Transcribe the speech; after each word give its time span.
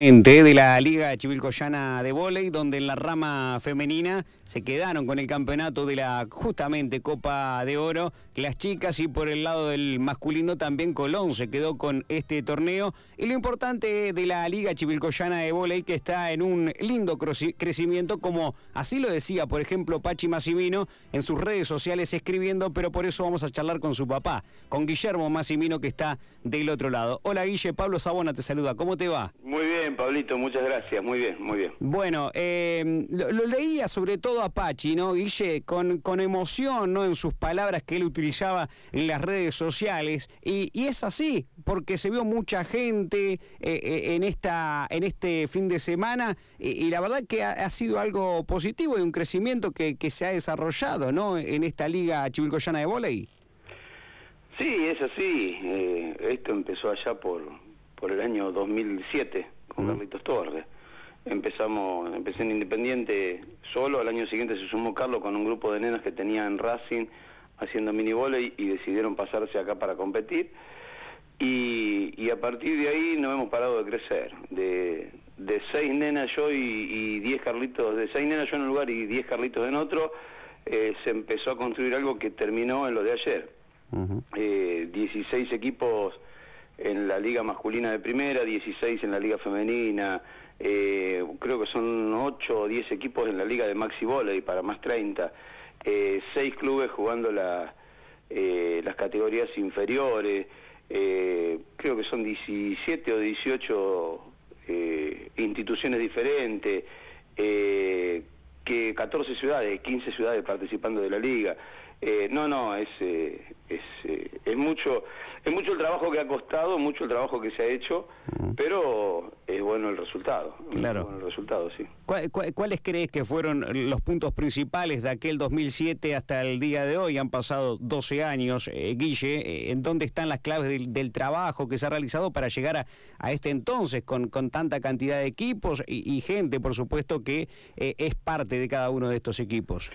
de 0.00 0.54
la 0.54 0.80
Liga 0.80 1.16
Chivilcoyana 1.16 2.04
de 2.04 2.12
Voley, 2.12 2.50
donde 2.50 2.76
en 2.76 2.86
la 2.86 2.94
rama 2.94 3.58
femenina 3.60 4.24
se 4.44 4.62
quedaron 4.62 5.08
con 5.08 5.18
el 5.18 5.26
campeonato 5.26 5.86
de 5.86 5.96
la 5.96 6.24
justamente 6.30 7.00
Copa 7.00 7.64
de 7.64 7.78
Oro 7.78 8.12
las 8.38 8.56
chicas 8.56 9.00
y 9.00 9.08
por 9.08 9.28
el 9.28 9.42
lado 9.42 9.68
del 9.68 9.98
masculino 9.98 10.56
también 10.56 10.94
Colón 10.94 11.34
se 11.34 11.50
quedó 11.50 11.76
con 11.76 12.04
este 12.08 12.42
torneo 12.42 12.94
y 13.16 13.26
lo 13.26 13.34
importante 13.34 14.12
de 14.12 14.26
la 14.26 14.48
Liga 14.48 14.74
Chivilcoyana 14.74 15.40
de 15.40 15.50
Voley 15.50 15.82
que 15.82 15.94
está 15.94 16.30
en 16.32 16.42
un 16.42 16.72
lindo 16.78 17.18
crecimiento 17.18 18.18
como 18.18 18.54
así 18.74 19.00
lo 19.00 19.10
decía 19.10 19.46
por 19.46 19.60
ejemplo 19.60 20.00
Pachi 20.00 20.28
Massimino 20.28 20.86
en 21.12 21.22
sus 21.22 21.40
redes 21.40 21.66
sociales 21.66 22.14
escribiendo 22.14 22.72
pero 22.72 22.92
por 22.92 23.06
eso 23.06 23.24
vamos 23.24 23.42
a 23.42 23.50
charlar 23.50 23.80
con 23.80 23.94
su 23.94 24.06
papá 24.06 24.44
con 24.68 24.86
Guillermo 24.86 25.28
Massimino 25.28 25.80
que 25.80 25.88
está 25.88 26.18
del 26.44 26.70
otro 26.70 26.88
lado. 26.88 27.20
Hola 27.24 27.44
Guille, 27.44 27.74
Pablo 27.74 27.98
Sabona 27.98 28.32
te 28.32 28.42
saluda, 28.42 28.76
¿cómo 28.76 28.96
te 28.96 29.08
va? 29.08 29.34
Muy 29.42 29.66
bien 29.66 29.87
Pablito, 29.96 30.38
muchas 30.38 30.62
gracias, 30.64 31.02
muy 31.02 31.18
bien, 31.18 31.36
muy 31.38 31.58
bien. 31.58 31.72
Bueno, 31.80 32.30
eh, 32.34 33.06
lo, 33.10 33.46
leía 33.46 33.88
sobre 33.88 34.18
todo 34.18 34.42
a 34.42 34.48
Pachi, 34.48 34.96
¿no 34.96 35.12
Guille? 35.12 35.62
Con, 35.62 35.98
con 35.98 36.20
emoción, 36.20 36.92
¿no? 36.92 37.04
En 37.04 37.14
sus 37.14 37.34
palabras 37.34 37.82
que 37.82 37.96
él 37.96 38.04
utilizó 38.04 38.38
en 38.92 39.06
las 39.06 39.22
redes 39.22 39.54
sociales 39.54 40.28
y, 40.42 40.70
es 40.74 41.04
así 41.04 41.46
porque 41.64 41.98
se 41.98 42.10
vio 42.10 42.24
mucha 42.24 42.64
gente 42.64 43.32
eh, 43.32 43.40
eh, 43.60 44.14
en 44.14 44.22
esta 44.22 44.86
en 44.90 45.02
este 45.02 45.46
fin 45.48 45.68
de 45.68 45.78
semana 45.78 46.36
y, 46.58 46.88
la 46.90 47.00
verdad 47.00 47.20
que 47.28 47.42
ha, 47.42 47.68
sido 47.68 47.98
algo 47.98 48.44
positivo 48.44 48.98
y 48.98 49.02
un 49.02 49.12
crecimiento 49.12 49.72
que, 49.72 49.96
se 50.08 50.24
ha 50.24 50.30
desarrollado 50.30 51.12
no 51.12 51.36
en 51.36 51.64
esta 51.64 51.86
liga 51.88 52.28
chivilcoyana 52.30 52.78
de 52.78 52.86
volei 52.86 53.28
sí 54.58 54.86
es 54.86 55.00
así 55.02 55.58
eh, 55.62 56.16
esto 56.30 56.52
empezó 56.52 56.90
allá 56.90 57.14
por 57.20 57.42
por 57.96 58.12
el 58.12 58.20
año 58.20 58.50
2007 58.52 59.57
con 59.78 59.86
Carlitos 59.86 60.24
Torres 60.24 60.64
empezamos 61.24 62.12
empecé 62.12 62.42
en 62.42 62.50
Independiente 62.50 63.40
solo 63.72 64.00
al 64.00 64.08
año 64.08 64.26
siguiente 64.26 64.56
se 64.56 64.66
sumó 64.68 64.92
Carlos 64.92 65.22
con 65.22 65.36
un 65.36 65.44
grupo 65.44 65.72
de 65.72 65.78
nenas 65.78 66.02
que 66.02 66.10
tenía 66.10 66.44
en 66.46 66.58
Racing 66.58 67.06
haciendo 67.58 67.92
mini 67.92 68.12
volei 68.12 68.52
y 68.56 68.66
decidieron 68.68 69.14
pasarse 69.14 69.58
acá 69.58 69.76
para 69.76 69.94
competir. 69.94 70.50
Y, 71.40 72.30
a 72.30 72.40
partir 72.40 72.80
de 72.80 72.88
ahí 72.88 73.16
no 73.18 73.32
hemos 73.32 73.48
parado 73.48 73.82
de 73.82 73.90
crecer. 73.90 74.32
De, 74.50 75.10
de 75.36 75.62
seis 75.72 75.92
nenas 75.92 76.28
yo 76.36 76.50
y, 76.50 77.20
diez 77.20 77.40
carlitos, 77.42 77.96
de 77.96 78.08
seis 78.12 78.26
nenas 78.26 78.50
yo 78.50 78.56
en 78.56 78.62
un 78.62 78.68
lugar 78.68 78.90
y 78.90 79.06
diez 79.06 79.24
carlitos 79.26 79.66
en 79.66 79.76
otro, 79.76 80.12
eh, 80.66 80.94
se 81.04 81.10
empezó 81.10 81.52
a 81.52 81.56
construir 81.56 81.94
algo 81.94 82.18
que 82.18 82.30
terminó 82.30 82.88
en 82.88 82.94
lo 82.94 83.02
de 83.02 83.12
ayer. 83.12 83.50
16 83.92 85.32
eh, 85.32 85.54
equipos 85.54 86.14
en 86.78 87.08
la 87.08 87.18
liga 87.18 87.42
masculina 87.42 87.90
de 87.90 87.98
primera, 87.98 88.44
16 88.44 89.02
en 89.02 89.10
la 89.10 89.18
liga 89.18 89.36
femenina, 89.38 90.22
eh, 90.58 91.24
creo 91.38 91.60
que 91.60 91.66
son 91.66 92.14
8 92.14 92.60
o 92.60 92.68
10 92.68 92.92
equipos 92.92 93.28
en 93.28 93.36
la 93.36 93.44
liga 93.44 93.66
de 93.66 93.74
maxi 93.74 94.04
volley 94.04 94.40
para 94.40 94.62
más 94.62 94.80
30 94.80 95.32
eh, 95.84 96.20
seis 96.34 96.54
clubes 96.56 96.90
jugando 96.90 97.30
la, 97.30 97.72
eh, 98.30 98.80
las 98.84 98.96
categorías 98.96 99.48
inferiores, 99.56 100.46
eh, 100.90 101.58
creo 101.76 101.96
que 101.96 102.04
son 102.04 102.24
17 102.24 103.12
o 103.12 103.18
18 103.18 104.20
eh, 104.68 105.30
instituciones 105.36 105.98
diferentes, 105.98 106.84
que 107.36 108.94
14 108.94 109.34
ciudades, 109.36 109.80
15 109.80 110.12
ciudades 110.12 110.44
participando 110.44 111.00
de 111.00 111.08
la 111.08 111.18
liga. 111.18 111.56
No, 112.30 112.48
no, 112.48 112.76
es, 112.76 112.88
es, 113.00 113.80
es 114.44 114.56
mucho 114.56 115.04
es 115.44 115.54
mucho 115.54 115.72
el 115.72 115.78
trabajo 115.78 116.10
que 116.10 116.20
ha 116.20 116.26
costado, 116.26 116.78
mucho 116.78 117.04
el 117.04 117.10
trabajo 117.10 117.40
que 117.40 117.50
se 117.52 117.62
ha 117.62 117.66
hecho, 117.66 118.06
pero 118.56 119.32
es 119.46 119.62
bueno 119.62 119.88
el 119.88 119.96
resultado. 119.96 120.54
Claro. 120.70 121.08
el 121.14 121.22
resultado, 121.22 121.70
sí. 121.76 121.86
¿Cuáles 122.54 122.80
crees 122.82 123.10
que 123.10 123.24
fueron 123.24 123.64
los 123.88 124.00
puntos 124.00 124.32
principales 124.32 125.02
de 125.02 125.10
aquel 125.10 125.38
2007 125.38 126.14
hasta 126.14 126.42
el 126.42 126.60
día 126.60 126.84
de 126.84 126.98
hoy? 126.98 127.18
Han 127.18 127.30
pasado 127.30 127.78
12 127.80 128.24
años, 128.24 128.68
eh, 128.72 128.94
Guille. 128.96 129.38
Eh, 129.38 129.70
¿En 129.70 129.82
dónde 129.82 130.04
están 130.04 130.28
las 130.28 130.40
claves 130.40 130.68
del, 130.68 131.12
trabajo 131.12 131.68
que 131.68 131.78
se 131.78 131.86
ha 131.86 131.90
realizado 131.90 132.32
para 132.32 132.48
llegar 132.48 132.86
a, 133.18 133.32
este 133.32 133.48
entonces 133.48 134.02
con, 134.02 134.28
con, 134.28 134.50
tanta 134.50 134.80
cantidad 134.80 135.16
de 135.16 135.26
equipos 135.26 135.82
y, 135.86 136.20
gente, 136.20 136.60
por 136.60 136.74
supuesto, 136.74 137.22
que 137.24 137.48
eh, 137.76 137.94
es 137.96 138.14
parte 138.14 138.58
de 138.58 138.68
cada 138.68 138.90
uno 138.90 139.08
de 139.08 139.16
estos 139.16 139.40
equipos? 139.40 139.90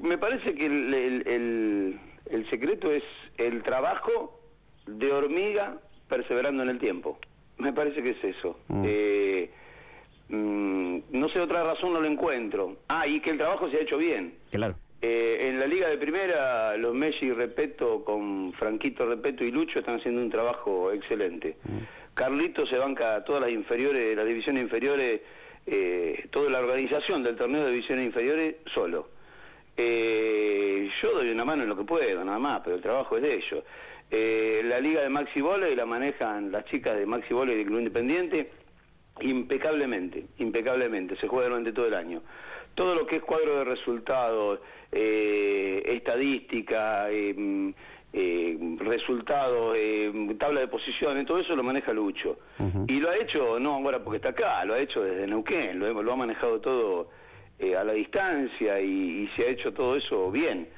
Me 0.00 0.18
parece 0.18 0.54
que 0.54 0.66
el 0.66 2.00
el 2.32 2.48
secreto 2.50 2.90
es 2.90 3.02
el 3.36 3.62
trabajo 3.62 4.40
de 4.86 5.12
hormiga 5.12 5.78
perseverando 6.08 6.62
en 6.62 6.70
el 6.70 6.78
tiempo. 6.78 7.18
Me 7.58 7.72
parece 7.72 8.02
que 8.02 8.10
es 8.10 8.24
eso. 8.24 8.58
Mm. 8.68 8.84
Eh, 8.86 9.50
mm, 10.28 10.98
no 11.10 11.28
sé, 11.28 11.40
otra 11.40 11.62
razón 11.62 11.92
no 11.92 12.00
lo 12.00 12.06
encuentro. 12.06 12.78
Ah, 12.88 13.06
y 13.06 13.20
que 13.20 13.30
el 13.30 13.38
trabajo 13.38 13.70
se 13.70 13.76
ha 13.76 13.80
hecho 13.80 13.98
bien. 13.98 14.34
Claro. 14.50 14.74
Eh, 15.00 15.48
en 15.48 15.58
la 15.58 15.66
Liga 15.66 15.88
de 15.88 15.98
Primera, 15.98 16.76
los 16.76 16.94
Messi 16.94 17.32
Repeto 17.32 18.04
con 18.04 18.52
Franquito 18.54 19.04
Repeto 19.04 19.44
y 19.44 19.50
Lucho 19.50 19.80
están 19.80 19.98
haciendo 19.98 20.22
un 20.22 20.30
trabajo 20.30 20.92
excelente. 20.92 21.56
Mm. 21.64 22.14
Carlito 22.14 22.66
se 22.66 22.76
banca 22.78 23.24
todas 23.24 23.42
las 23.42 23.50
inferiores, 23.50 24.16
las 24.16 24.26
divisiones 24.26 24.62
inferiores, 24.62 25.20
eh, 25.66 26.28
toda 26.30 26.50
la 26.50 26.60
organización 26.60 27.22
del 27.22 27.36
torneo 27.36 27.64
de 27.64 27.72
divisiones 27.72 28.06
inferiores 28.06 28.56
solo. 28.74 29.08
Eh, 29.76 30.90
yo 31.00 31.12
doy 31.14 31.30
una 31.30 31.44
mano 31.44 31.62
en 31.62 31.68
lo 31.68 31.76
que 31.76 31.84
puedo, 31.84 32.24
nada 32.24 32.38
más, 32.38 32.60
pero 32.62 32.76
el 32.76 32.82
trabajo 32.82 33.16
es 33.16 33.22
de 33.22 33.34
ellos. 33.34 33.64
Eh, 34.10 34.60
la 34.64 34.78
liga 34.78 35.00
de 35.00 35.08
Maxi 35.08 35.40
Volley 35.40 35.74
la 35.74 35.86
manejan 35.86 36.52
las 36.52 36.66
chicas 36.66 36.98
de 36.98 37.06
Maxi 37.06 37.32
Volley 37.32 37.56
del 37.56 37.66
Club 37.66 37.78
Independiente 37.78 38.50
impecablemente, 39.20 40.26
impecablemente, 40.38 41.16
se 41.16 41.28
juega 41.28 41.48
durante 41.48 41.72
todo 41.72 41.86
el 41.86 41.94
año. 41.94 42.22
Todo 42.74 42.94
lo 42.94 43.06
que 43.06 43.16
es 43.16 43.22
cuadro 43.22 43.58
de 43.58 43.64
resultados, 43.64 44.60
eh, 44.90 45.82
estadística, 45.86 47.10
eh, 47.10 47.74
resultados, 48.78 49.76
tabla 50.38 50.60
de 50.60 50.68
posiciones, 50.68 51.26
todo 51.26 51.38
eso 51.38 51.56
lo 51.56 51.62
maneja 51.62 51.92
Lucho. 51.92 52.38
Y 52.86 53.00
lo 53.00 53.10
ha 53.10 53.16
hecho, 53.16 53.58
no 53.58 53.74
ahora 53.74 54.02
porque 54.02 54.16
está 54.16 54.30
acá, 54.30 54.64
lo 54.64 54.74
ha 54.74 54.78
hecho 54.78 55.02
desde 55.02 55.26
Neuquén, 55.26 55.78
lo, 55.78 56.02
lo 56.02 56.12
ha 56.12 56.16
manejado 56.16 56.60
todo 56.60 57.08
eh, 57.62 57.76
a 57.76 57.84
la 57.84 57.92
distancia 57.92 58.80
y, 58.80 59.28
se 59.36 59.44
ha 59.44 59.50
hecho 59.50 59.72
todo 59.72 59.96
eso 59.96 60.30
bien. 60.30 60.68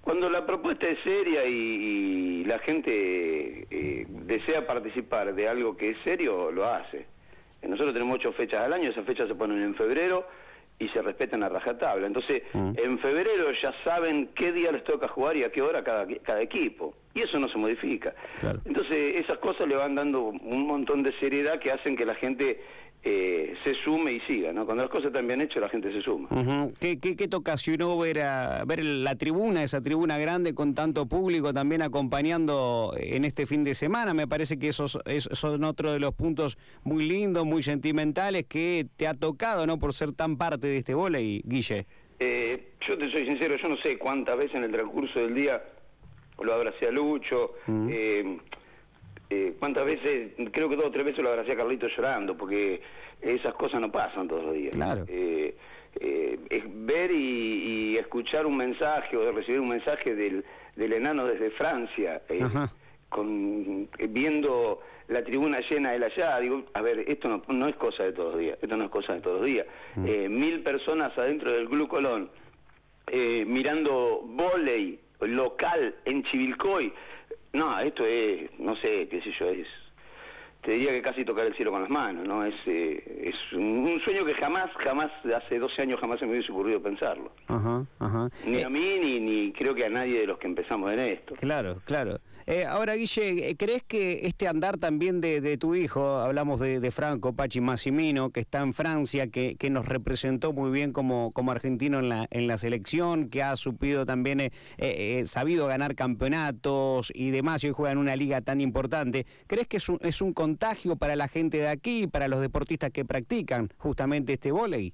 Cuando 0.00 0.28
la 0.28 0.44
propuesta 0.44 0.86
es 0.86 0.98
seria 1.02 1.44
y, 1.46 2.44
la 2.44 2.58
gente 2.58 3.66
eh, 3.70 4.06
desea 4.08 4.66
participar 4.66 5.34
de 5.34 5.48
algo 5.48 5.76
que 5.76 5.90
es 5.90 5.96
serio, 6.04 6.50
lo 6.50 6.66
hace. 6.66 7.06
Nosotros 7.62 7.94
tenemos 7.94 8.16
ocho 8.16 8.32
fechas 8.32 8.60
al 8.60 8.74
año, 8.74 8.90
esas 8.90 9.06
fechas 9.06 9.28
se 9.28 9.34
ponen 9.34 9.62
en 9.62 9.74
febrero 9.74 10.26
y 10.78 10.88
se 10.88 11.00
respetan 11.00 11.42
a 11.42 11.48
rajatabla. 11.48 12.06
Entonces, 12.06 12.42
mm. 12.52 12.72
en 12.76 12.98
febrero 12.98 13.52
ya 13.62 13.72
saben 13.84 14.30
qué 14.34 14.52
día 14.52 14.72
les 14.72 14.84
toca 14.84 15.08
jugar 15.08 15.36
y 15.36 15.44
a 15.44 15.50
qué 15.50 15.62
hora 15.62 15.82
cada, 15.82 16.06
cada 16.22 16.42
equipo. 16.42 16.94
Y 17.14 17.22
eso 17.22 17.38
no 17.38 17.48
se 17.48 17.56
modifica. 17.56 18.12
Entonces, 18.64 19.20
esas 19.20 19.38
cosas 19.38 19.68
le 19.68 19.76
van 19.76 19.94
dando 19.94 20.24
un 20.24 20.66
montón 20.66 21.02
de 21.02 21.12
seriedad 21.20 21.60
que 21.60 21.70
hacen 21.70 21.96
que 21.96 22.04
la 22.04 22.16
gente 22.16 22.60
eh, 23.06 23.54
se 23.62 23.74
sume 23.84 24.12
y 24.12 24.20
siga, 24.20 24.52
¿no? 24.52 24.64
Cuando 24.64 24.82
las 24.82 24.90
cosas 24.90 25.08
están 25.08 25.26
bien 25.26 25.42
hechas, 25.42 25.60
la 25.60 25.68
gente 25.68 25.92
se 25.92 26.00
suma. 26.00 26.28
¿Qué, 26.80 26.98
qué, 26.98 27.16
qué 27.16 27.28
te 27.28 27.36
ocasionó 27.36 27.98
ver, 27.98 28.22
a, 28.22 28.64
ver 28.64 28.82
la 28.82 29.14
tribuna, 29.16 29.62
esa 29.62 29.82
tribuna 29.82 30.16
grande 30.16 30.54
con 30.54 30.74
tanto 30.74 31.06
público 31.06 31.52
también 31.52 31.82
acompañando 31.82 32.94
en 32.98 33.26
este 33.26 33.44
fin 33.44 33.62
de 33.62 33.74
semana? 33.74 34.14
Me 34.14 34.26
parece 34.26 34.58
que 34.58 34.68
esos, 34.68 34.98
son 35.32 35.64
otro 35.64 35.92
de 35.92 36.00
los 36.00 36.14
puntos 36.14 36.56
muy 36.82 37.06
lindos, 37.06 37.44
muy 37.44 37.62
sentimentales 37.62 38.46
que 38.46 38.86
te 38.96 39.06
ha 39.06 39.12
tocado, 39.12 39.66
¿no? 39.66 39.78
Por 39.78 39.92
ser 39.92 40.12
tan 40.12 40.38
parte 40.38 40.66
de 40.66 40.78
este 40.78 40.94
y 41.20 41.42
Guille. 41.44 41.86
Eh, 42.20 42.72
yo 42.88 42.96
te 42.96 43.10
soy 43.10 43.26
sincero, 43.26 43.56
yo 43.60 43.68
no 43.68 43.76
sé 43.82 43.98
cuántas 43.98 44.38
veces 44.38 44.54
en 44.54 44.64
el 44.64 44.72
transcurso 44.72 45.20
del 45.20 45.34
día 45.34 45.62
lo 46.42 46.54
abracé 46.54 46.88
a 46.88 46.90
Lucho, 46.90 47.54
eh, 47.90 48.38
eh, 49.34 49.54
¿Cuántas 49.58 49.84
veces? 49.84 50.32
Creo 50.52 50.68
que 50.68 50.76
dos 50.76 50.86
o 50.86 50.90
tres 50.90 51.04
veces 51.04 51.22
lo 51.22 51.30
abracé 51.30 51.52
a 51.52 51.56
Carlito 51.56 51.88
llorando, 51.88 52.36
porque 52.36 52.80
esas 53.20 53.54
cosas 53.54 53.80
no 53.80 53.90
pasan 53.90 54.28
todos 54.28 54.44
los 54.44 54.54
días. 54.54 54.74
Claro. 54.74 55.04
Eh, 55.08 55.56
eh, 56.00 56.38
es 56.50 56.62
ver 56.66 57.10
y, 57.10 57.96
escuchar 57.96 58.46
un 58.46 58.56
mensaje 58.56 59.16
o 59.16 59.32
recibir 59.32 59.60
un 59.60 59.68
mensaje 59.68 60.14
del, 60.14 60.44
del 60.76 60.92
enano 60.92 61.26
desde 61.26 61.50
Francia, 61.52 62.22
con, 63.08 63.88
viendo 64.10 64.80
la 65.08 65.22
tribuna 65.22 65.60
llena 65.68 65.92
de 65.92 66.04
allá, 66.04 66.38
digo, 66.40 66.64
a 66.74 66.82
ver, 66.82 67.04
esto 67.08 67.28
no, 67.28 67.42
no, 67.48 67.68
es 67.68 67.76
cosa 67.76 68.04
de 68.04 68.12
todos 68.12 68.32
los 68.32 68.40
días, 68.40 68.58
esto 68.60 68.76
no 68.76 68.84
es 68.84 68.90
cosa 68.90 69.14
de 69.14 69.20
todos 69.20 69.40
los 69.40 69.46
días. 69.46 69.66
Mm. 69.94 70.38
mil 70.38 70.62
personas 70.62 71.16
adentro 71.16 71.52
del 71.52 71.68
Club 71.68 71.88
Colón, 71.88 72.30
mirando 73.46 74.22
volei 74.24 74.98
local 75.20 75.94
en 76.04 76.22
Chivilcoy, 76.24 76.92
no, 77.54 77.78
esto 77.78 78.04
es, 78.04 78.50
no 78.58 78.76
sé, 78.76 79.08
qué 79.08 79.20
sé 79.22 79.32
yo, 79.38 79.48
es, 79.48 79.66
te 80.62 80.72
diría 80.72 80.90
que 80.92 81.02
casi 81.02 81.24
tocar 81.24 81.46
el 81.46 81.54
cielo 81.54 81.70
con 81.70 81.82
las 81.82 81.90
manos, 81.90 82.26
¿no? 82.26 82.44
Es, 82.44 82.54
eh, 82.66 83.32
es 83.32 83.52
un, 83.52 84.00
sueño 84.04 84.24
que 84.24 84.34
jamás, 84.34 84.70
jamás, 84.82 85.10
hace 85.36 85.58
12 85.58 85.82
años 85.82 86.00
jamás 86.00 86.18
se 86.18 86.26
me 86.26 86.32
hubiese 86.32 86.50
ocurrido 86.50 86.82
pensarlo. 86.82 87.32
Ajá, 87.48 87.84
ajá. 87.98 88.28
Ni 88.46 88.62
a 88.62 88.68
mí, 88.68 88.98
ni, 89.00 89.20
ni 89.20 89.52
creo 89.52 89.74
que 89.74 89.84
a 89.84 89.90
nadie 89.90 90.20
de 90.20 90.26
los 90.26 90.38
que 90.38 90.46
empezamos 90.46 90.92
en 90.92 91.00
esto. 91.00 91.34
Claro, 91.34 91.80
claro. 91.84 92.18
Eh, 92.46 92.64
ahora, 92.66 92.94
Guille, 92.94 93.56
¿crees 93.56 93.82
que 93.82 94.26
este 94.26 94.48
andar 94.48 94.76
también 94.76 95.20
de, 95.20 95.56
tu 95.56 95.74
hijo, 95.74 96.18
hablamos 96.18 96.60
de, 96.60 96.90
Franco 96.90 97.34
Pachi 97.34 97.60
Massimino, 97.60 98.30
que 98.30 98.40
está 98.40 98.60
en 98.60 98.74
Francia, 98.74 99.28
que, 99.28 99.56
que 99.56 99.70
nos 99.70 99.86
representó 99.86 100.52
muy 100.52 100.70
bien 100.70 100.92
como, 100.92 101.32
como 101.32 101.52
argentino 101.52 101.98
en 101.98 102.08
la, 102.08 102.26
en 102.30 102.46
la 102.46 102.58
selección, 102.58 103.30
que 103.30 103.42
ha 103.42 103.56
supido 103.56 104.04
también, 104.04 104.40
eh, 104.40 104.50
eh, 104.78 105.22
sabido 105.26 105.66
ganar 105.66 105.94
campeonatos 105.94 107.10
y 107.14 107.30
demás, 107.30 107.64
y 107.64 107.68
hoy 107.68 107.72
juega 107.72 107.92
en 107.92 107.98
una 107.98 108.16
liga 108.16 108.42
tan 108.42 108.60
importante, 108.60 109.26
¿crees 109.46 109.66
que 109.66 109.78
es 109.78 109.88
un, 109.88 109.98
es 110.02 110.20
un 110.20 110.34
contagio 110.34 110.96
para 110.96 111.16
la 111.16 111.28
gente 111.28 111.56
de 111.58 111.68
aquí, 111.68 112.06
para 112.06 112.28
los 112.28 112.40
deportistas 112.40 112.90
que 112.90 113.04
practican 113.04 113.70
justamente 113.78 114.34
este 114.34 114.52
vóley? 114.52 114.92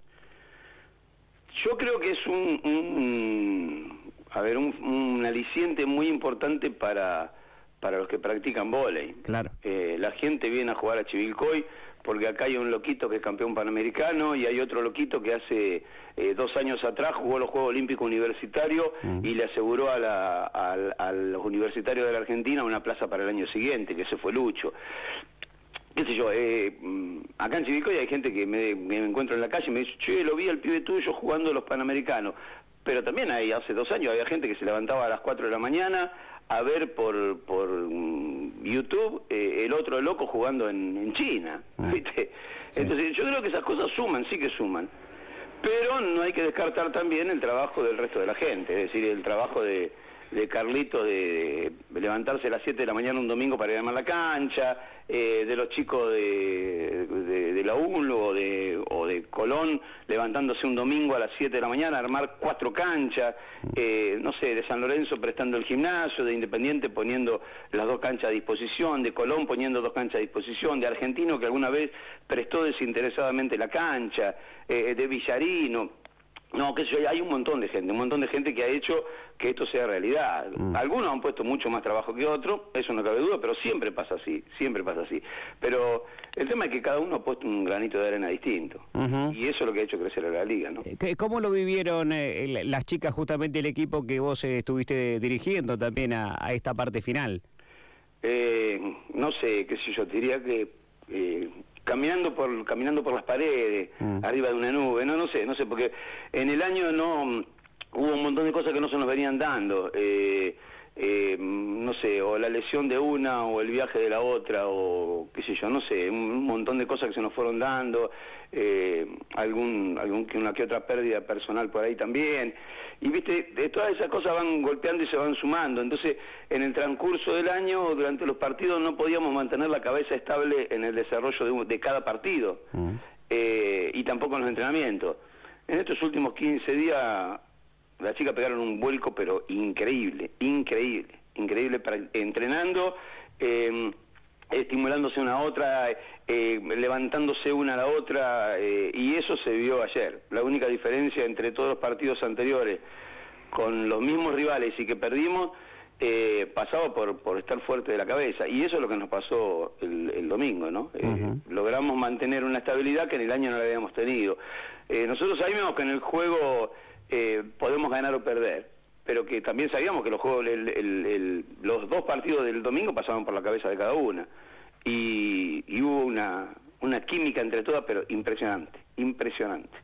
Yo 1.64 1.76
creo 1.76 2.00
que 2.00 2.12
es 2.12 2.26
un, 2.26 4.12
a 4.31 4.41
ver, 4.41 4.56
un, 4.56 5.25
aliciente 5.26 5.85
muy 5.85 6.06
importante 6.06 6.70
para, 6.70 7.35
para 7.81 7.99
los 7.99 8.06
que 8.06 8.19
practican 8.19 8.71
vóley. 8.71 9.15
Claro. 9.23 9.50
Eh, 9.62 9.97
la 9.99 10.12
gente 10.12 10.49
viene 10.49 10.73
a 10.73 10.75
jugar 10.75 10.99
a 10.99 11.05
Chivilcoy 11.05 11.65
porque 12.03 12.29
acá 12.29 12.47
hay 12.47 12.56
un 12.56 12.71
loquito 12.71 13.09
que 13.09 13.17
es 13.17 13.23
campeón 13.23 13.55
panamericano 13.55 14.35
y 14.35 14.47
hay 14.47 14.61
otro 14.61 14.81
loquito 14.82 15.23
que 15.23 15.35
hace 15.35 15.85
eh, 16.17 16.35
dos 16.35 16.56
años 16.56 16.82
atrás 16.85 17.15
jugó 17.15 17.38
los 17.38 17.50
Juegos 17.50 17.71
Olímpicos 17.71 18.06
Universitarios 18.06 18.87
mm. 19.03 19.25
y 19.25 19.35
le 19.35 19.44
aseguró 19.44 19.91
a, 19.91 19.99
la, 19.99 20.44
a, 20.44 21.12
los 21.12 21.44
universitarios 21.44 22.06
de 22.06 22.12
la 22.12 22.21
Argentina 22.21 22.65
una 22.65 22.82
plaza 22.82 23.09
para 23.09 23.25
el 23.25 23.29
año 23.29 23.47
siguiente, 23.49 23.94
que 23.94 24.03
ese 24.03 24.17
fue 24.17 24.32
Lucho 24.32 24.73
qué 25.94 26.05
sé 26.05 26.15
yo, 26.15 26.31
eh, 26.32 26.79
mm, 26.81 27.19
acá 27.37 27.59
en 27.59 27.65
Chivilcoy 27.67 27.97
hay 27.97 28.06
gente 28.06 28.32
que 28.32 28.47
me, 28.47 28.75
me, 28.75 28.97
encuentro 28.97 29.35
en 29.35 29.43
la 29.43 29.49
calle 29.49 29.67
y 29.67 29.71
me 29.71 29.81
dice, 29.81 29.93
che, 29.99 30.23
lo 30.23 30.37
vi 30.37 30.49
al 30.49 30.59
pibe 30.59 30.81
tuyo 30.81 31.12
jugando 31.12 31.53
los 31.53 31.65
Panamericanos. 31.65 32.35
Pero 32.85 33.05
también 33.05 33.31
hay, 33.31 33.53
hace 33.53 33.75
dos 33.75 33.91
años 33.93 34.12
había 34.12 34.27
gente 34.27 34.49
que 34.49 34.55
se 34.55 34.65
levantaba 34.65 35.06
a 35.06 35.09
las 35.09 35.21
4 35.21 35.47
de 35.47 35.53
la 35.53 35.59
mañana 35.59 36.12
a 36.49 36.62
ver 36.62 36.94
por, 36.94 37.38
por 37.41 37.69
mm, 37.69 38.65
YouTube 38.65 39.23
eh, 39.31 39.65
el 39.67 39.73
otro 39.73 40.00
loco 40.00 40.27
jugando 40.27 40.69
en, 40.69 41.12
China. 41.12 41.62
Ah. 41.79 41.91
¿viste? 41.93 42.31
Entonces 42.77 43.17
yo 43.17 43.25
creo 43.25 43.43
que 43.43 43.49
esas 43.49 43.62
cosas 43.62 43.91
suman, 43.94 44.27
sí 44.31 44.38
que 44.38 44.50
suman. 44.50 44.88
Pero 45.62 46.00
no 46.00 46.23
hay 46.23 46.32
que 46.32 46.43
descartar 46.43 46.91
también 46.91 47.31
el 47.31 47.41
trabajo 47.41 47.82
del 47.82 47.99
resto 47.99 48.19
de 48.21 48.27
la 48.27 48.35
gente, 48.35 48.73
es 48.75 48.93
decir, 48.93 49.05
el 49.11 49.23
trabajo 49.23 49.62
de, 49.62 49.93
de 50.31 50.49
Carlitos 50.49 51.05
de, 51.05 51.73
levantarse 51.94 52.47
a 52.47 52.50
las 52.50 52.62
7 52.62 52.79
de 52.79 52.87
la 52.87 52.94
mañana 52.94 53.19
un 53.19 53.29
domingo 53.29 53.59
para 53.59 53.73
ir 53.73 53.79
a 53.79 53.82
la 53.82 54.05
cancha, 54.05 54.77
eh, 55.09 55.44
de 55.44 55.56
los 55.56 55.69
chicos 55.71 56.12
de, 56.12 57.06
de, 57.55 57.65
la 57.65 57.75
UNLO 57.75 58.27
o 58.27 58.32
de, 58.32 58.81
o 58.91 59.06
de 59.06 59.25
Colón 59.25 59.81
levantándose 60.06 60.67
un 60.67 60.77
domingo 60.77 61.17
a 61.17 61.19
las 61.19 61.31
7 61.37 61.56
de 61.56 61.61
la 61.61 61.69
mañana, 61.69 61.99
armar 61.99 62.37
cuatro 62.38 62.73
canchas, 62.73 63.35
eh, 63.75 64.19
no 64.21 64.32
sé, 64.35 64.55
de 64.55 64.67
San 64.69 64.81
Lorenzo 64.81 65.21
prestando 65.21 65.56
el 65.56 65.65
gimnasio, 65.65 66.25
de 66.25 66.32
Independiente 66.32 66.91
poniendo 66.91 67.43
las 67.73 67.87
dos 67.87 67.99
canchas 67.99 68.29
a 68.29 68.32
disposición, 68.32 69.03
de 69.03 69.12
Colón 69.12 69.47
poniendo 69.47 69.82
dos 69.82 69.93
canchas 69.93 70.17
a 70.17 70.21
disposición, 70.21 70.79
de 70.79 70.87
Argentino 70.87 71.41
que 71.41 71.47
alguna 71.47 71.71
vez 71.71 71.91
prestó 72.27 72.62
desinteresadamente 72.62 73.59
la 73.59 73.69
cancha, 73.69 74.37
eh, 74.69 74.94
de 74.94 75.06
Villarino 75.09 76.00
no, 76.52 76.75
que 76.75 76.85
hay 77.08 77.20
un 77.20 77.29
montón 77.29 77.61
de 77.61 77.69
gente, 77.69 77.93
un 77.93 77.99
montón 77.99 78.20
de 78.20 78.29
gente 78.29 78.52
que 78.52 78.64
ha 78.64 78.67
hecho 78.67 79.05
que 79.38 79.50
esto 79.50 79.67
sea 79.67 79.87
realidad. 79.87 80.50
Mm. 80.56 80.75
Algunos 80.75 81.11
han 81.11 81.20
puesto 81.20 81.44
mucho 81.44 81.70
más 81.70 81.82
trabajo 81.82 82.12
que 82.14 82.26
otros, 82.26 82.62
eso 82.75 82.93
no 82.93 83.05
cabe 83.05 83.20
duda, 83.20 83.38
pero 83.41 83.55
siempre 83.56 83.93
pasa 83.93 84.17
así, 84.17 84.43
siempre 84.58 84.82
pasa 84.82 85.02
así. 85.02 85.23
Pero 85.61 86.06
el 86.35 86.49
tema 86.49 86.64
es 86.64 86.73
que 86.73 86.82
cada 86.82 86.99
uno 86.99 87.17
ha 87.17 87.25
puesto 87.25 87.47
un 87.47 87.64
granito 87.64 87.99
de 87.99 88.08
arena 88.08 88.29
distinto. 88.29 88.82
Y 89.32 89.47
eso 89.47 89.58
es 89.61 89.67
lo 89.67 89.73
que 89.73 89.81
ha 89.81 89.85
hecho 89.85 89.99
crecer 89.99 90.25
a 90.26 90.31
la 90.31 90.44
liga, 90.44 90.70
¿no? 90.70 90.82
Eh, 90.85 91.17
¿Cómo 91.17 91.41
lo 91.41 91.50
vivieron 91.50 92.11
eh, 92.12 92.64
las 92.64 92.85
chicas, 92.85 93.14
justamente 93.14 93.61
el 93.61 93.67
equipo 93.67 94.05
que 94.05 94.19
vos 94.19 94.43
eh, 94.44 94.58
estuviste 94.58 95.20
dirigiendo 95.20 95.79
también 95.79 96.12
a, 96.12 96.37
esta 96.53 96.75
parte 96.75 97.00
final? 97.00 97.43
no 99.14 99.32
sé, 99.32 99.67
qué 99.67 99.76
sé 99.76 99.93
yo, 99.96 100.05
diría 100.05 100.43
que 100.43 100.69
caminando 101.85 102.35
por 102.35 102.65
caminando 102.65 103.03
por 103.03 103.15
las 103.15 103.25
paredes, 103.25 103.91
mm. 103.99 104.25
arriba 104.25 104.49
de 104.49 104.55
una 104.55 104.73
nube, 104.73 105.05
no 105.05 105.17
no 105.17 105.29
sé, 105.29 105.44
no 105.47 105.55
sé, 105.55 105.67
porque 105.67 105.93
en 106.32 106.50
el 106.50 106.62
año 106.62 106.93
no 106.93 107.44
hubo 107.93 108.15
un 108.15 108.23
montón 108.23 108.44
de 108.44 108.53
cosas 108.53 108.73
que 108.73 108.81
no 108.81 108.88
se 108.88 108.97
nos 108.97 109.06
venían 109.06 109.38
dando. 109.38 109.91
Eh, 109.94 110.56
eh, 111.02 111.37
no 111.38 111.94
sé, 111.94 112.20
o 112.20 112.38
la 112.38 112.50
lesión 112.50 112.87
de 112.87 112.99
una, 112.99 113.47
o 113.47 113.62
el 113.62 113.70
viaje 113.70 113.99
de 113.99 114.11
la 114.11 114.20
otra, 114.20 114.67
o 114.67 115.31
qué 115.32 115.43
sé 115.43 115.55
yo, 115.55 115.70
no 115.70 115.81
sé, 115.81 116.11
un 116.11 116.44
montón 116.44 116.76
de 116.76 116.87
cosas 116.87 117.08
que 117.08 117.14
se 117.14 117.23
nos 117.23 117.32
fueron 117.32 117.58
dando, 117.58 118.11
eh, 118.52 119.06
algún, 119.35 119.97
algún, 119.99 120.26
una 120.35 120.52
que 120.52 120.64
otra 120.64 120.87
pérdida 120.87 121.23
personal 121.23 121.70
por 121.70 121.85
ahí 121.85 121.97
también. 121.97 122.55
Y 123.00 123.08
viste, 123.08 123.50
de 123.55 123.70
todas 123.70 123.93
esas 123.93 124.08
cosas 124.08 124.35
van 124.35 124.61
golpeando 124.61 125.02
y 125.02 125.06
se 125.06 125.17
van 125.17 125.35
sumando. 125.37 125.81
Entonces, 125.81 126.19
en 126.50 126.61
el 126.61 126.75
transcurso 126.75 127.35
del 127.35 127.49
año, 127.49 127.94
durante 127.94 128.26
los 128.26 128.37
partidos, 128.37 128.79
no 128.79 128.94
podíamos 128.94 129.32
mantener 129.32 129.70
la 129.70 129.81
cabeza 129.81 130.14
estable 130.14 130.69
en 130.70 130.85
el 130.85 130.94
desarrollo 130.94 131.64
de, 131.64 131.81
cada 131.81 132.05
partido, 132.05 132.61
mm. 132.73 132.91
eh, 133.31 133.91
y 133.94 134.05
tampoco 134.05 134.35
en 134.35 134.43
los 134.43 134.50
entrenamientos. 134.50 135.17
En 135.67 135.79
estos 135.79 136.03
últimos 136.03 136.35
15 136.35 136.75
días 136.75 137.41
las 138.00 138.14
chicas 138.14 138.35
pegaron 138.35 138.61
un 138.61 138.81
vuelco, 138.81 139.14
pero 139.14 139.44
increíble, 139.49 140.31
increíble, 140.41 141.14
increíble, 141.35 141.81
para, 141.81 141.99
entrenando, 142.12 142.97
eh, 143.38 143.91
estimulándose 144.50 145.20
una 145.20 145.35
a 145.35 145.43
otra, 145.43 145.91
eh, 146.26 146.61
levantándose 146.76 147.52
una 147.52 147.75
a 147.75 147.76
la 147.79 147.87
otra, 147.87 148.58
eh, 148.58 148.91
y 148.93 149.14
eso 149.14 149.37
se 149.44 149.52
vio 149.52 149.82
ayer. 149.82 150.23
La 150.31 150.43
única 150.43 150.67
diferencia 150.67 151.25
entre 151.25 151.52
todos 151.52 151.70
los 151.70 151.79
partidos 151.79 152.23
anteriores, 152.23 152.81
con 153.50 153.88
los 153.88 154.00
mismos 154.00 154.35
rivales 154.35 154.75
y 154.79 154.87
que 154.87 154.96
perdimos, 154.96 155.50
pasaba 156.55 156.94
por, 156.94 157.19
por 157.19 157.37
estar 157.37 157.61
fuerte 157.61 157.93
de 157.93 157.99
la 157.99 158.06
cabeza. 158.06 158.49
Y 158.49 158.62
eso 158.62 158.76
es 158.76 158.81
lo 158.81 158.88
que 158.88 158.96
nos 158.96 159.11
pasó 159.11 159.75
el, 159.82 160.29
domingo, 160.31 160.70
¿no? 160.70 160.91
Logramos 161.50 161.94
mantener 161.94 162.43
una 162.43 162.58
estabilidad 162.58 163.06
que 163.06 163.17
en 163.17 163.23
el 163.23 163.32
año 163.32 163.50
no 163.50 163.58
la 163.58 163.64
habíamos 163.64 163.93
tenido. 163.93 164.38
nosotros 164.88 165.38
sabíamos 165.38 165.75
que 165.75 165.82
en 165.82 165.91
el 165.91 166.00
juego 166.00 166.73
eh, 167.10 167.42
podemos 167.58 167.90
ganar 167.90 168.14
o 168.14 168.22
perder, 168.22 168.70
pero 169.04 169.26
que 169.26 169.40
también 169.40 169.70
sabíamos 169.70 170.04
que 170.04 170.10
los, 170.10 170.20
juegos, 170.20 170.44
los 171.62 171.88
dos 171.90 172.02
partidos 172.04 172.44
del 172.44 172.62
domingo 172.62 172.94
pasaban 172.94 173.24
por 173.24 173.34
la 173.34 173.42
cabeza 173.42 173.68
de 173.68 173.76
cada 173.76 173.94
una. 173.94 174.26
Y, 174.84 175.64
hubo 175.82 176.04
una, 176.04 176.54
una 176.80 177.00
química 177.00 177.40
entre 177.40 177.62
todas, 177.62 177.84
pero 177.86 178.04
impresionante, 178.08 178.78
impresionante, 178.96 179.76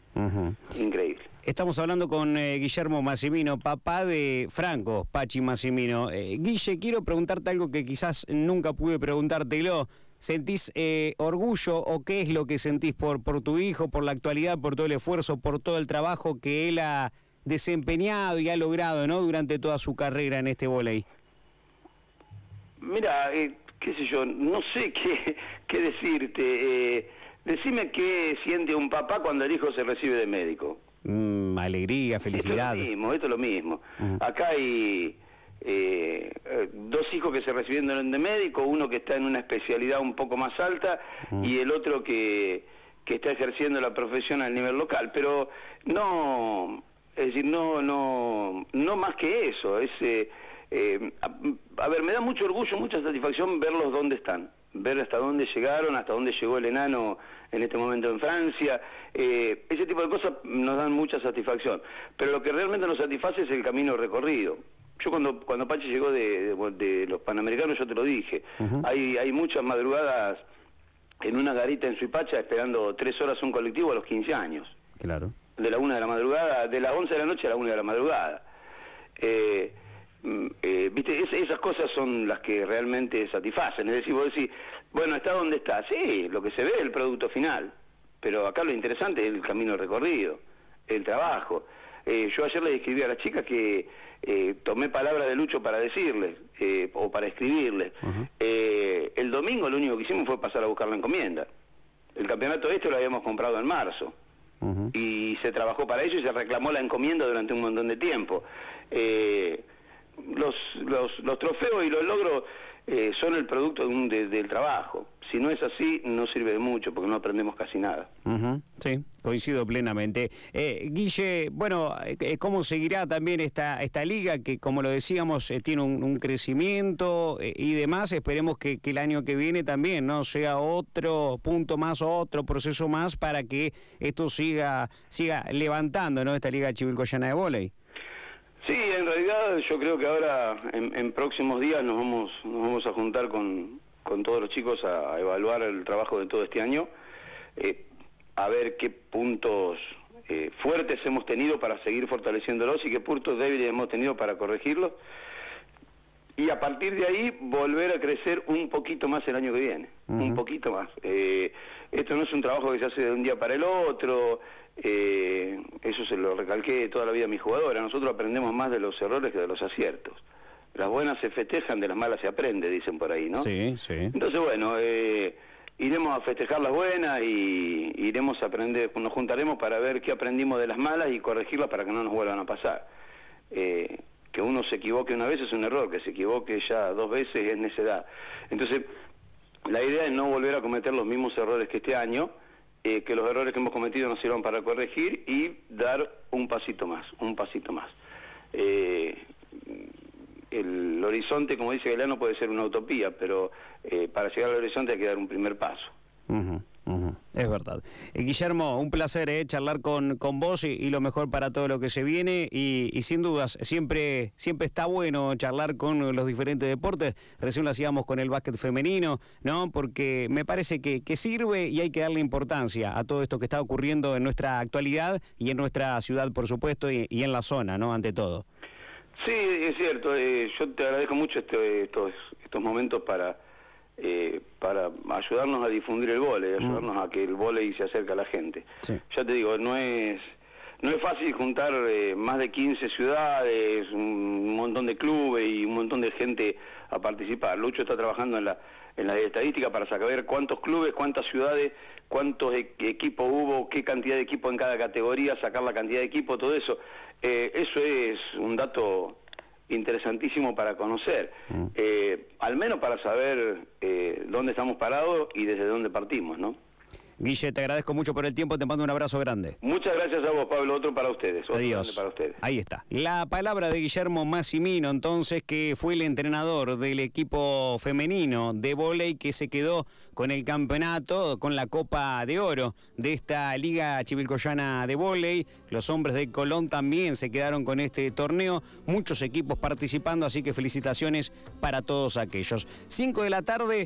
increíble. 0.79 1.25
Estamos 1.47 1.79
hablando 1.79 2.09
con 2.09 2.37
eh, 2.37 2.59
Guillermo 2.59 3.03
Massimino, 3.03 3.57
papá 3.57 4.05
de 4.05 4.49
Franco, 4.51 5.07
Pachi 5.13 5.41
Massimino. 5.41 6.11
Eh, 6.11 6.39
Guille, 6.41 6.79
quiero 6.81 7.03
preguntarte 7.03 7.51
algo 7.51 7.71
que 7.71 7.87
quizás 7.87 8.27
nunca 8.29 8.73
pude 8.73 8.99
preguntártelo. 8.99 9.89
¿Sentís 10.19 10.73
eh, 10.75 11.15
orgullo 11.19 11.79
o 11.79 12.03
qué 12.03 12.23
es 12.23 12.31
lo 12.31 12.47
que 12.47 12.59
sentís 12.59 12.95
por, 12.95 13.23
por 13.23 13.43
tu 13.43 13.59
hijo, 13.59 13.89
por 13.89 14.03
la 14.03 14.13
actualidad, 14.13 14.59
por 14.59 14.75
todo 14.75 14.87
el 14.87 14.93
esfuerzo, 14.93 15.37
por 15.39 15.61
todo 15.61 15.79
el 15.79 15.87
trabajo 15.87 16.41
que 16.41 16.69
él 16.69 16.79
ha 16.79 17.13
desempeñado 17.45 18.39
y 18.41 18.49
ha 18.49 18.57
logrado 18.57 19.07
¿no? 19.07 19.21
durante 19.21 19.59
toda 19.59 19.79
su 19.79 19.95
carrera 19.95 20.39
en 20.39 20.49
este 20.49 20.67
volei? 20.67 21.05
Mira, 22.81 23.33
eh, 23.35 23.55
qué 23.81 23.95
sé 23.95 24.07
yo, 24.07 24.25
no 24.25 24.61
sé 24.75 24.93
qué, 24.95 25.37
qué 25.67 25.81
decirte. 25.81 26.97
Eh, 26.99 27.11
decime 27.45 27.91
qué 27.91 28.37
siente 28.45 28.75
un 28.75 28.91
papá 28.91 29.21
cuando 29.21 29.45
el 29.45 29.53
hijo 29.53 29.73
se 29.73 29.85
recibe 29.85 30.17
de 30.17 30.27
médico. 30.27 30.79
Mm, 31.05 31.57
alegría, 31.59 32.19
felicidad. 32.19 32.77
Esto 32.77 32.83
es 32.83 32.89
lo 32.89 32.91
mismo, 32.91 33.13
esto 33.13 33.27
es 33.27 33.31
lo 33.31 33.39
mismo. 33.39 33.81
Mm. 33.99 34.17
Acá 34.21 34.49
hay 34.49 35.17
eh, 35.61 36.31
eh, 36.45 36.69
dos 36.73 37.07
hijos 37.13 37.33
que 37.33 37.43
se 37.43 37.53
recibieron 37.53 38.11
de 38.11 38.19
médico, 38.19 38.63
uno 38.63 38.89
que 38.89 38.97
está 38.97 39.17
en 39.17 39.25
una 39.25 39.41
especialidad 39.41 40.01
un 40.01 40.15
poco 40.15 40.37
más 40.37 40.59
alta 40.61 41.01
mm. 41.31 41.45
y 41.45 41.59
el 41.59 41.73
otro 41.73 42.05
que, 42.05 42.67
que 43.05 43.17
está 43.17 43.31
ejerciendo 43.31 43.81
la 43.81 43.95
profesión 43.95 44.43
a 44.43 44.51
nivel 44.51 44.77
local, 44.77 45.11
pero 45.13 45.49
no, 45.85 46.83
es 47.17 47.27
decir, 47.27 47.45
no, 47.45 47.81
no, 47.81 48.67
no 48.73 48.97
más 48.97 49.17
que 49.17 49.49
eso, 49.49 49.79
es, 49.79 49.91
eh, 50.01 50.31
eh, 50.71 51.13
a, 51.21 51.89
ver, 51.89 52.03
me 52.03 52.13
da 52.13 52.21
mucho 52.21 52.45
orgullo, 52.45 52.79
mucha 52.79 53.03
satisfacción 53.03 53.59
verlos 53.59 53.93
dónde 53.93 54.17
están, 54.17 54.51
ver 54.75 55.01
hasta 55.01 55.17
dónde 55.17 55.49
llegaron, 55.55 55.97
hasta 55.97 56.13
dónde 56.13 56.33
llegó 56.33 56.59
el 56.59 56.67
enano 56.67 57.19
en 57.51 57.63
este 57.63 57.79
momento 57.79 58.11
en 58.11 58.21
Francia, 58.21 58.81
ese 59.15 59.87
tipo 59.87 60.03
de 60.03 60.11
cosas 60.11 60.33
nos 60.45 60.77
dan 60.77 60.93
mucha 60.93 61.19
satisfacción, 61.21 61.81
pero 62.17 62.33
lo 62.33 62.43
que 62.43 62.53
realmente 62.53 62.87
nos 62.87 62.99
satisface 62.99 63.43
es 63.43 63.51
el 63.51 63.65
camino 63.65 63.97
recorrido. 63.97 64.59
Yo 64.99 65.11
cuando 65.11 65.41
cuando 65.41 65.69
Pachi 65.69 65.89
llegó 65.89 66.11
de, 66.11 67.07
los 67.09 67.21
Panamericanos, 67.21 67.79
yo 67.79 67.87
te 67.87 67.95
lo 67.95 68.03
dije, 68.03 68.43
hay, 68.85 69.17
hay 69.19 69.33
muchas 69.33 69.63
madrugadas 69.63 70.39
en 71.23 71.37
una 71.37 71.53
garita 71.55 71.87
en 71.87 71.99
Suipacha 71.99 72.39
esperando 72.39 72.95
tres 72.95 73.21
horas 73.21 73.43
un 73.43 73.53
colectivo 73.53 73.93
a 73.93 73.95
los 73.95 74.05
15 74.05 74.35
años. 74.35 74.69
Claro. 74.99 75.33
De 75.57 75.71
la 75.71 75.79
una 75.79 75.95
de 75.95 76.01
la 76.01 76.07
madrugada, 76.07 76.69
de 76.69 76.81
las 76.81 76.93
11 76.93 77.13
de 77.13 77.19
la 77.19 77.27
noche 77.27 77.47
a 77.47 77.51
la 77.51 77.57
una 77.57 77.71
de 77.71 77.77
la 77.77 77.83
madrugada. 77.83 78.43
Eh, 79.17 79.73
mm, 80.23 80.47
eh, 80.63 80.91
viste, 80.93 81.25
esas 81.33 81.59
cosas 81.61 81.91
son 81.95 82.29
las 82.29 82.41
que 82.41 82.67
realmente 82.67 83.29
satisfacen. 83.31 83.89
Es 83.89 83.97
decir, 83.97 84.13
vos 84.13 84.27
decís, 84.27 84.51
bueno, 84.93 85.17
está 85.17 85.33
donde 85.33 85.57
está. 85.57 85.85
Sí, 85.89 86.29
lo 86.29 86.43
que 86.43 86.51
se 86.51 86.63
ve 86.63 86.73
es 86.77 86.83
el 86.83 86.91
producto 86.91 87.29
final. 87.31 87.73
Pero 88.21 88.47
acá 88.47 88.65
lo 88.65 88.73
interesante 88.73 89.23
es 89.23 89.29
el 89.29 89.41
camino 89.41 89.77
recorrido, 89.77 90.41
el 90.87 91.05
trabajo. 91.05 91.67
Eh, 92.05 92.31
yo 92.37 92.45
ayer 92.45 92.63
le 92.63 92.75
escribí 92.77 93.03
a 93.03 93.09
la 93.09 93.17
chica 93.17 93.43
que 93.43 93.89
eh, 94.23 94.55
tomé 94.63 94.89
palabra 94.89 95.27
de 95.27 95.35
Lucho 95.35 95.63
para 95.63 95.79
decirles, 95.79 96.37
eh, 96.59 96.91
o 96.95 97.11
para 97.11 97.27
escribirles. 97.27 97.93
Eh, 98.41 99.13
el 99.17 99.31
domingo 99.31 99.69
lo 99.69 99.77
único 99.77 99.97
que 99.97 100.05
hicimos 100.05 100.27
fue 100.27 100.41
pasar 100.41 100.65
a 100.65 100.67
buscar 100.67 100.89
la 100.89 100.97
encomienda. 100.97 101.47
El 102.15 102.27
campeonato 102.27 102.71
este 102.71 102.91
lo 102.91 102.97
habíamos 102.97 103.23
comprado 103.23 103.59
en 103.59 103.67
marzo. 103.67 104.13
Y 104.95 105.39
se 105.43 105.53
trabajó 105.53 105.87
para 105.87 106.03
ello 106.03 106.19
y 106.19 106.23
se 106.23 106.33
reclamó 106.33 106.73
la 106.73 106.81
encomienda 106.81 107.27
durante 107.27 107.53
un 107.53 107.61
montón 107.61 107.89
de 107.89 107.97
tiempo. 107.97 108.43
Eh, 108.91 109.63
los, 110.35 110.55
los, 110.77 111.19
los 111.21 111.39
trofeos 111.39 111.85
y 111.85 111.91
los 111.91 112.05
logros 112.05 112.45
eh, 112.87 113.11
son 113.21 113.35
el 113.35 113.47
producto 113.47 113.89
del 113.89 114.49
trabajo. 114.49 115.09
Si 115.33 115.41
no 115.41 115.51
es 115.51 115.61
así, 115.61 116.01
no 116.05 116.25
sirve 116.29 116.53
de 116.53 116.61
mucho 116.61 116.95
porque 116.95 117.11
no 117.11 117.17
aprendemos 117.17 117.57
casi 117.57 117.79
nada. 117.79 118.09
sí, 118.79 119.03
coincido 119.23 119.67
plenamente. 119.67 120.31
Eh, 120.53 120.89
Guille, 120.93 121.49
bueno, 121.51 121.97
eh, 122.05 122.39
¿cómo 122.39 122.63
seguirá 122.63 123.09
también 123.09 123.41
esta, 123.41 123.83
esta 123.83 124.05
liga 124.05 124.39
que, 124.39 124.59
como 124.59 124.83
lo 124.83 124.89
decíamos, 124.89 125.53
tiene 125.65 125.83
un, 125.83 126.17
crecimiento 126.19 127.39
y 127.41 127.73
demás? 127.75 128.13
Esperemos 128.13 128.57
que, 128.57 128.79
el 128.85 128.99
año 128.99 129.25
que 129.25 129.35
viene 129.35 129.65
también 129.65 130.07
no 130.07 130.23
sea 130.23 130.59
otro 130.59 131.41
punto 131.43 131.77
más, 131.77 132.03
otro 132.03 132.45
proceso 132.45 132.87
más 132.87 133.17
para 133.17 133.43
que 133.43 133.73
esto 133.99 134.31
siga, 134.31 134.91
siga 135.09 135.45
levantando 135.51 136.25
¿no? 136.25 136.37
esta 136.37 136.53
liga 136.53 136.73
chivilcoyana 136.73 137.27
de 137.27 137.33
volei. 137.33 137.73
Sí, 138.67 138.75
en 138.75 139.07
realidad 139.07 139.59
yo 139.71 139.79
creo 139.79 139.97
que 139.97 140.07
ahora 140.07 140.57
en, 140.73 141.13
próximos 141.13 141.61
días 141.61 141.85
nos 141.85 141.97
vamos, 141.97 142.33
nos 142.43 142.63
vamos 142.63 142.87
a 142.87 142.93
juntar 142.93 143.29
con, 143.29 143.81
todos 144.25 144.41
los 144.41 144.51
chicos 144.51 144.83
a, 144.85 145.21
evaluar 145.21 145.63
el 145.63 145.85
trabajo 145.85 146.19
de 146.19 146.27
todo 146.27 146.43
este 146.43 146.61
año, 146.61 146.89
eh, 147.57 147.85
a 148.35 148.49
ver 148.49 148.77
qué 148.77 148.91
puntos 148.91 149.79
eh, 150.29 150.51
fuertes 150.63 150.99
hemos 151.05 151.25
tenido 151.27 151.61
para 151.61 151.83
seguir 151.85 152.09
fortaleciéndolos 152.09 152.85
y 152.85 152.91
qué 152.91 152.99
puntos 152.99 153.39
débiles 153.39 153.71
hemos 153.71 153.89
tenido 153.89 154.17
para 154.17 154.37
corregirlos. 154.37 154.93
Y 156.37 156.51
a 156.51 156.59
partir 156.59 156.97
de 156.97 157.07
ahí 157.07 157.39
volver 157.41 157.93
a 157.93 158.01
crecer 158.01 158.43
un 158.49 158.69
poquito 158.69 159.09
más 159.09 159.27
el 159.29 159.37
año 159.37 159.55
que 159.55 159.61
viene, 159.61 159.89
un 160.09 160.35
poquito 160.35 160.73
más. 160.73 160.91
Eh, 161.03 161.53
esto 161.93 162.15
no 162.15 162.25
es 162.25 162.33
un 162.33 162.43
trabajo 162.43 162.73
que 162.73 162.79
se 162.81 162.85
hace 162.87 163.05
de 163.07 163.13
un 163.13 163.23
día 163.23 163.39
para 163.39 163.55
el 163.55 163.63
otro, 163.63 164.41
eh, 164.77 165.59
eso 165.83 166.05
se 166.05 166.17
lo 166.17 166.35
recalqué 166.35 166.89
toda 166.89 167.07
la 167.07 167.13
vida 167.13 167.25
a 167.25 167.29
mi 167.29 167.39
jugadora. 167.39 167.81
Nosotros 167.81 168.11
aprendemos 168.11 168.53
más 168.53 168.71
de 168.71 168.81
los 168.81 169.01
errores 169.01 169.33
que 169.33 169.39
de 169.39 169.47
los 169.47 169.61
aciertos. 169.63 170.15
Las 170.75 170.89
buenas 170.89 171.19
se 171.21 171.31
festejan, 171.31 171.81
de 171.81 171.89
las 171.89 171.97
malas 171.97 172.21
se 172.21 172.29
aprende, 172.29 172.69
dicen 172.69 172.99
por 172.99 173.11
ahí, 173.11 173.31
¿no? 173.31 173.43
Sí, 173.43 173.77
sí. 173.79 173.95
Entonces, 173.95 174.39
bueno, 174.39 174.75
eh, 174.79 175.35
iremos 175.79 176.15
a 176.15 176.21
festejar 176.21 176.61
las 176.61 176.73
buenas 176.73 177.23
y 177.23 177.93
iremos 177.97 178.43
a 178.43 178.47
aprender, 178.47 178.91
nos 178.97 179.13
juntaremos 179.13 179.59
para 179.59 179.79
ver 179.79 180.03
qué 180.03 180.13
aprendimos 180.13 180.61
de 180.61 180.67
las 180.67 180.77
malas 180.77 181.09
y 181.11 181.21
corregirlas 181.21 181.71
para 181.71 181.85
que 181.85 181.93
no 181.93 182.05
nos 182.05 182.13
vuelvan 182.13 182.39
a 182.39 182.45
pasar. 182.45 182.87
Eh, 183.51 184.01
que 184.33 184.43
uno 184.43 184.63
se 184.65 184.77
equivoque 184.77 185.15
una 185.15 185.27
vez 185.27 185.41
es 185.41 185.53
un 185.55 185.65
error, 185.65 185.91
que 185.91 186.01
se 186.01 186.11
equivoque 186.11 186.61
ya 186.69 186.93
dos 186.93 187.11
veces 187.11 187.53
es 187.53 187.57
necedad. 187.57 188.05
Entonces, 188.51 188.83
la 189.65 189.83
idea 189.83 190.05
es 190.05 190.13
no 190.13 190.27
volver 190.27 190.55
a 190.57 190.61
cometer 190.61 190.93
los 190.93 191.07
mismos 191.07 191.37
errores 191.39 191.69
que 191.69 191.79
este 191.79 191.97
año, 191.97 192.31
eh, 192.89 193.03
que 193.03 193.17
los 193.17 193.29
errores 193.29 193.53
que 193.53 193.59
hemos 193.59 193.73
cometido 193.73 194.09
nos 194.09 194.21
sirvan 194.21 194.43
para 194.43 194.63
corregir 194.63 195.25
y 195.27 195.57
dar 195.69 196.09
un 196.31 196.47
pasito 196.47 196.87
más, 196.87 197.05
un 197.19 197.35
pasito 197.35 197.73
más. 197.73 197.91
Eh, 198.53 199.25
el 200.53 201.03
horizonte, 201.03 201.59
como 201.59 201.73
dice 201.73 201.91
Galeano, 201.91 202.17
puede 202.17 202.37
ser 202.37 202.49
una 202.49 202.63
utopía, 202.63 203.11
pero 203.11 203.51
eh, 203.83 204.07
para 204.07 204.29
llegar 204.29 204.51
al 204.51 204.59
horizonte 204.59 204.93
hay 204.93 204.99
que 205.01 205.07
dar 205.07 205.19
un 205.19 205.27
primer 205.27 205.59
paso. 205.59 205.85
Es 207.37 207.51
verdad. 207.51 207.83
Eh, 208.15 208.23
Guillermo, 208.23 208.81
un 208.81 208.91
placer 208.91 209.29
eh, 209.29 209.45
charlar 209.45 209.83
con, 209.83 210.17
con 210.17 210.41
vos 210.41 210.65
y, 210.65 210.89
lo 210.89 211.03
mejor 211.03 211.31
para 211.31 211.51
todo 211.51 211.69
lo 211.69 211.79
que 211.79 211.91
se 211.91 212.03
viene 212.03 212.49
y, 212.51 212.91
sin 213.03 213.21
dudas, 213.21 213.59
siempre, 213.61 214.33
siempre 214.37 214.65
está 214.65 214.87
bueno 214.87 215.35
charlar 215.35 215.77
con 215.77 216.17
los 216.17 216.27
diferentes 216.27 216.67
deportes. 216.67 217.15
Recién 217.39 217.65
lo 217.65 217.71
hacíamos 217.71 218.07
con 218.07 218.21
el 218.21 218.31
básquet 218.31 218.57
femenino, 218.57 219.21
¿no? 219.43 219.71
Porque 219.71 220.29
me 220.31 220.47
parece 220.47 220.81
que, 220.81 221.03
que 221.03 221.15
sirve 221.17 221.69
y 221.69 221.83
hay 221.83 221.91
que 221.91 222.01
darle 222.01 222.21
importancia 222.21 222.99
a 222.99 223.05
todo 223.05 223.23
esto 223.23 223.39
que 223.39 223.45
está 223.45 223.61
ocurriendo 223.61 224.17
en 224.17 224.23
nuestra 224.23 224.59
actualidad 224.59 225.21
y 225.39 225.51
en 225.51 225.59
nuestra 225.59 226.01
ciudad, 226.01 226.33
por 226.33 226.49
supuesto, 226.49 226.91
y, 226.91 227.07
en 227.11 227.33
la 227.33 227.43
zona, 227.43 227.77
¿no? 227.77 227.93
Ante 227.93 228.15
todo. 228.15 228.47
Sí, 229.27 229.35
es 229.35 229.77
cierto. 229.77 230.15
Eh, 230.15 230.51
yo 230.59 230.71
te 230.71 230.85
agradezco 230.85 231.15
mucho 231.15 231.41
este, 231.41 231.83
estos, 231.83 232.13
estos 232.43 232.63
momentos 232.63 233.03
para 233.03 233.39
eh, 233.99 234.41
para 234.59 234.91
ayudarnos 235.11 235.65
a 235.65 235.69
difundir 235.69 236.11
el 236.11 236.21
vole, 236.21 236.59
mm. 236.59 236.65
ayudarnos 236.65 236.97
a 237.05 237.11
que 237.11 237.25
el 237.25 237.35
volei 237.35 237.73
se 237.75 237.85
acerque 237.85 238.13
a 238.13 238.17
la 238.17 238.25
gente. 238.27 238.65
Ya 238.87 239.25
te 239.25 239.33
digo, 239.33 239.57
no 239.59 239.77
es 239.77 240.21
no 240.83 240.91
es 240.91 241.01
fácil 241.01 241.33
juntar 241.33 241.73
eh, 241.89 242.15
más 242.15 242.39
de 242.39 242.51
15 242.51 242.91
ciudades, 242.91 243.91
un 243.93 244.55
montón 244.55 244.87
de 244.87 244.97
clubes 244.97 245.51
y 245.51 245.65
un 245.65 245.75
montón 245.75 246.03
de 246.03 246.11
gente 246.11 246.59
a 246.91 246.99
participar. 246.99 247.59
Lucho 247.59 247.83
está 247.83 247.97
trabajando 247.97 248.37
en 248.39 248.45
la 248.45 248.59
en 248.97 249.07
la 249.07 249.19
estadística 249.19 249.71
para 249.71 249.87
saber 249.89 250.25
cuántos 250.25 250.61
clubes, 250.61 250.93
cuántas 250.95 251.27
ciudades, 251.27 251.73
cuántos 252.09 252.55
e-, 252.55 252.75
equipos 252.79 253.27
hubo, 253.31 253.69
qué 253.69 253.85
cantidad 253.85 254.17
de 254.17 254.23
equipos 254.23 254.51
en 254.51 254.57
cada 254.57 254.79
categoría, 254.79 255.39
sacar 255.41 255.63
la 255.63 255.73
cantidad 255.73 256.01
de 256.01 256.07
equipos, 256.07 256.39
todo 256.39 256.55
eso. 256.55 256.79
Eh, 257.23 257.53
eso 257.55 257.81
es 257.81 258.19
un 258.39 258.57
dato 258.57 259.19
interesantísimo 259.69 260.55
para 260.55 260.77
conocer, 260.77 261.33
mm. 261.49 261.67
eh, 261.75 262.29
al 262.39 262.57
menos 262.57 262.79
para 262.79 263.03
saber 263.03 263.67
eh, 263.81 264.25
dónde 264.29 264.53
estamos 264.53 264.77
parados 264.77 265.29
y 265.35 265.45
desde 265.45 265.67
dónde 265.67 265.91
partimos, 265.91 266.39
¿no? 266.39 266.57
Guille, 267.19 267.51
te 267.51 267.61
agradezco 267.63 267.95
mucho 267.95 268.13
por 268.13 268.27
el 268.27 268.35
tiempo, 268.35 268.59
te 268.59 268.67
mando 268.67 268.85
un 268.85 268.91
abrazo 268.91 269.19
grande. 269.19 269.57
Muchas 269.63 269.95
gracias 269.95 270.23
a 270.25 270.31
vos, 270.33 270.47
Pablo, 270.47 270.75
otro 270.75 270.95
para 270.95 271.11
ustedes. 271.11 271.45
Otro 271.45 271.57
Adiós. 271.57 271.95
Para 271.97 272.09
ustedes. 272.09 272.37
Ahí 272.41 272.59
está. 272.59 272.85
La 272.91 273.27
palabra 273.27 273.71
de 273.71 273.81
Guillermo 273.81 274.25
Massimino, 274.25 274.91
entonces, 274.91 275.43
que 275.43 275.75
fue 275.77 275.95
el 275.95 276.03
entrenador 276.03 276.79
del 276.79 277.01
equipo 277.01 277.77
femenino 277.79 278.53
de 278.55 278.75
volei 278.75 279.15
que 279.17 279.33
se 279.33 279.49
quedó 279.49 279.87
con 280.17 280.31
el 280.31 280.45
campeonato, 280.45 281.39
con 281.39 281.57
la 281.57 281.67
Copa 281.67 282.25
de 282.25 282.41
Oro 282.41 282.75
de 282.97 283.13
esta 283.13 283.57
Liga 283.59 284.03
Chivilcoyana 284.03 284.87
de 284.87 284.95
volei. 284.95 285.47
Los 285.69 285.91
hombres 285.91 286.15
de 286.15 286.31
Colón 286.31 286.71
también 286.71 287.17
se 287.17 287.31
quedaron 287.31 287.65
con 287.65 287.81
este 287.81 288.11
torneo. 288.11 288.63
Muchos 288.87 289.21
equipos 289.21 289.59
participando, 289.59 290.25
así 290.25 290.43
que 290.43 290.55
felicitaciones 290.55 291.33
para 291.61 291.83
todos 291.83 292.17
aquellos. 292.17 292.67
Cinco 292.89 293.25
de 293.25 293.31
la 293.31 293.43
tarde, 293.43 293.85